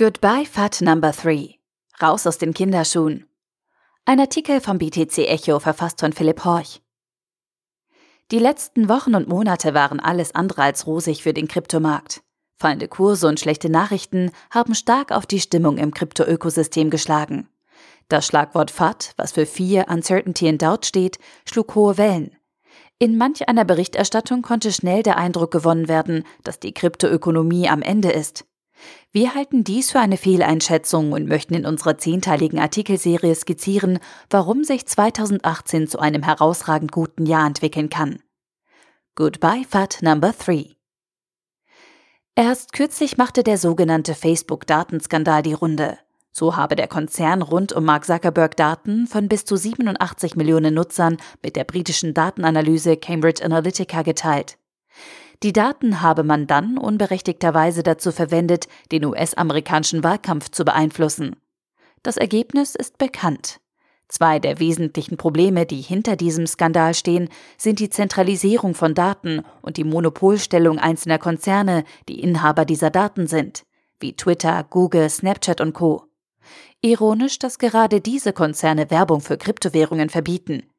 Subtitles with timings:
[0.00, 1.58] Goodbye Fat Number 3.
[2.02, 3.26] Raus aus den Kinderschuhen.
[4.06, 6.80] Ein Artikel vom BTC Echo verfasst von Philipp Horch.
[8.30, 12.22] Die letzten Wochen und Monate waren alles andere als rosig für den Kryptomarkt.
[12.56, 17.50] Fallende Kurse und schlechte Nachrichten haben stark auf die Stimmung im Krypto-Ökosystem geschlagen.
[18.08, 22.34] Das Schlagwort FAT, was für Fear, Uncertainty and Doubt steht, schlug hohe Wellen.
[22.98, 28.10] In manch einer Berichterstattung konnte schnell der Eindruck gewonnen werden, dass die Kryptoökonomie am Ende
[28.10, 28.46] ist.
[29.12, 33.98] Wir halten dies für eine Fehleinschätzung und möchten in unserer zehnteiligen Artikelserie skizzieren,
[34.28, 38.20] warum sich 2018 zu einem herausragend guten Jahr entwickeln kann.
[39.16, 40.76] Goodbye FAT Number 3
[42.36, 45.98] Erst kürzlich machte der sogenannte Facebook-Datenskandal die Runde.
[46.32, 51.16] So habe der Konzern rund um Mark Zuckerberg Daten von bis zu 87 Millionen Nutzern
[51.42, 54.59] mit der britischen Datenanalyse Cambridge Analytica geteilt.
[55.42, 61.36] Die Daten habe man dann unberechtigterweise dazu verwendet, den US-amerikanischen Wahlkampf zu beeinflussen.
[62.02, 63.60] Das Ergebnis ist bekannt.
[64.08, 69.76] Zwei der wesentlichen Probleme, die hinter diesem Skandal stehen, sind die Zentralisierung von Daten und
[69.76, 73.62] die Monopolstellung einzelner Konzerne, die Inhaber dieser Daten sind,
[74.00, 76.04] wie Twitter, Google, Snapchat und Co.
[76.80, 80.69] Ironisch, dass gerade diese Konzerne Werbung für Kryptowährungen verbieten.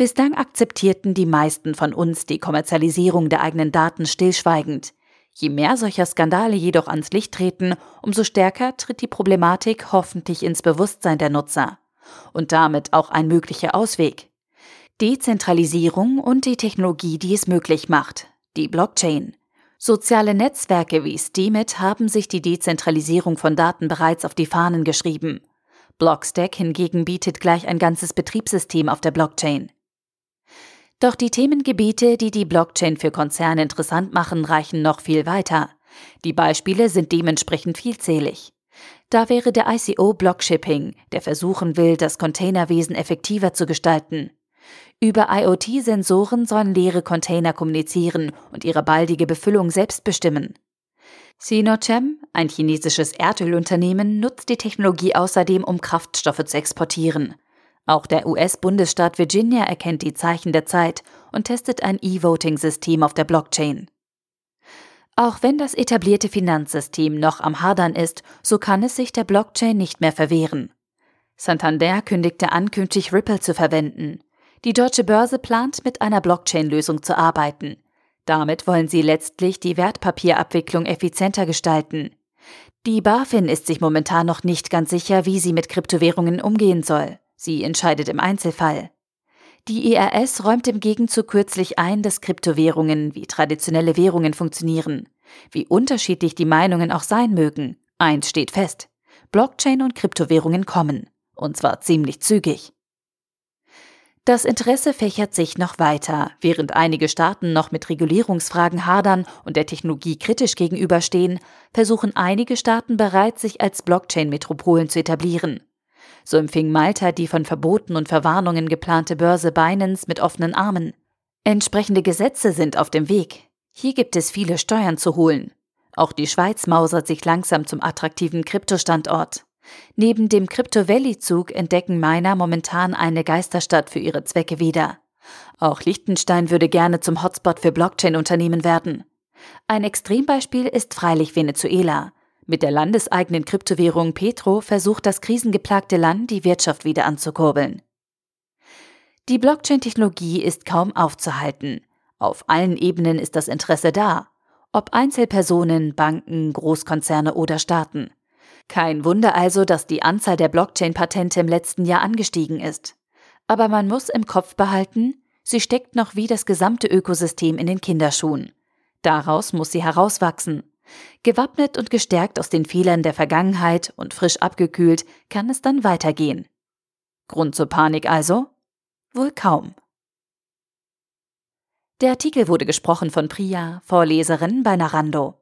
[0.00, 4.94] Bislang akzeptierten die meisten von uns die Kommerzialisierung der eigenen Daten stillschweigend.
[5.34, 10.62] Je mehr solcher Skandale jedoch ans Licht treten, umso stärker tritt die Problematik hoffentlich ins
[10.62, 11.78] Bewusstsein der Nutzer.
[12.32, 14.30] Und damit auch ein möglicher Ausweg.
[15.02, 19.36] Dezentralisierung und die Technologie, die es möglich macht, die Blockchain.
[19.76, 25.42] Soziale Netzwerke wie Steemit haben sich die Dezentralisierung von Daten bereits auf die Fahnen geschrieben.
[25.98, 29.70] Blockstack hingegen bietet gleich ein ganzes Betriebssystem auf der Blockchain.
[31.00, 35.70] Doch die Themengebiete, die die Blockchain für Konzerne interessant machen, reichen noch viel weiter.
[36.24, 38.52] Die Beispiele sind dementsprechend vielzählig.
[39.08, 44.30] Da wäre der ICO Blockshipping, der versuchen will, das Containerwesen effektiver zu gestalten.
[45.00, 50.54] Über IoT-Sensoren sollen leere Container kommunizieren und ihre baldige Befüllung selbst bestimmen.
[51.38, 57.34] Sinochem, ein chinesisches Erdölunternehmen, nutzt die Technologie außerdem, um Kraftstoffe zu exportieren.
[57.90, 61.02] Auch der US-Bundesstaat Virginia erkennt die Zeichen der Zeit
[61.32, 63.90] und testet ein E-Voting-System auf der Blockchain.
[65.16, 69.76] Auch wenn das etablierte Finanzsystem noch am Hadern ist, so kann es sich der Blockchain
[69.76, 70.72] nicht mehr verwehren.
[71.36, 74.20] Santander kündigte an, künftig Ripple zu verwenden.
[74.64, 77.76] Die deutsche Börse plant, mit einer Blockchain-Lösung zu arbeiten.
[78.24, 82.14] Damit wollen sie letztlich die Wertpapierabwicklung effizienter gestalten.
[82.86, 87.18] Die BaFin ist sich momentan noch nicht ganz sicher, wie sie mit Kryptowährungen umgehen soll.
[87.42, 88.90] Sie entscheidet im Einzelfall.
[89.66, 95.08] Die IRS räumt im Gegenzug kürzlich ein, dass Kryptowährungen wie traditionelle Währungen funktionieren.
[95.50, 98.90] Wie unterschiedlich die Meinungen auch sein mögen, eins steht fest.
[99.32, 101.08] Blockchain und Kryptowährungen kommen.
[101.34, 102.74] Und zwar ziemlich zügig.
[104.26, 106.32] Das Interesse fächert sich noch weiter.
[106.42, 111.38] Während einige Staaten noch mit Regulierungsfragen hadern und der Technologie kritisch gegenüberstehen,
[111.72, 115.60] versuchen einige Staaten bereits, sich als Blockchain-Metropolen zu etablieren.
[116.24, 120.94] So empfing Malta die von Verboten und Verwarnungen geplante Börse Binance mit offenen Armen.
[121.44, 123.48] Entsprechende Gesetze sind auf dem Weg.
[123.72, 125.52] Hier gibt es viele Steuern zu holen.
[125.96, 129.44] Auch die Schweiz mausert sich langsam zum attraktiven Kryptostandort.
[129.96, 134.98] Neben dem Crypto Valley-Zug entdecken Miner momentan eine Geisterstadt für ihre Zwecke wieder.
[135.58, 139.04] Auch Liechtenstein würde gerne zum Hotspot für Blockchain-Unternehmen werden.
[139.66, 142.12] Ein Extrembeispiel ist freilich Venezuela.
[142.50, 147.80] Mit der landeseigenen Kryptowährung Petro versucht das krisengeplagte Land, die Wirtschaft wieder anzukurbeln.
[149.28, 151.82] Die Blockchain-Technologie ist kaum aufzuhalten.
[152.18, 154.26] Auf allen Ebenen ist das Interesse da.
[154.72, 158.10] Ob Einzelpersonen, Banken, Großkonzerne oder Staaten.
[158.66, 162.96] Kein Wunder also, dass die Anzahl der Blockchain-Patente im letzten Jahr angestiegen ist.
[163.46, 167.80] Aber man muss im Kopf behalten, sie steckt noch wie das gesamte Ökosystem in den
[167.80, 168.50] Kinderschuhen.
[169.02, 170.64] Daraus muss sie herauswachsen.
[171.22, 176.48] Gewappnet und gestärkt aus den Fehlern der Vergangenheit und frisch abgekühlt kann es dann weitergehen.
[177.28, 178.48] Grund zur Panik also?
[179.12, 179.74] Wohl kaum.
[182.00, 185.39] Der Artikel wurde gesprochen von Priya, Vorleserin bei Narando.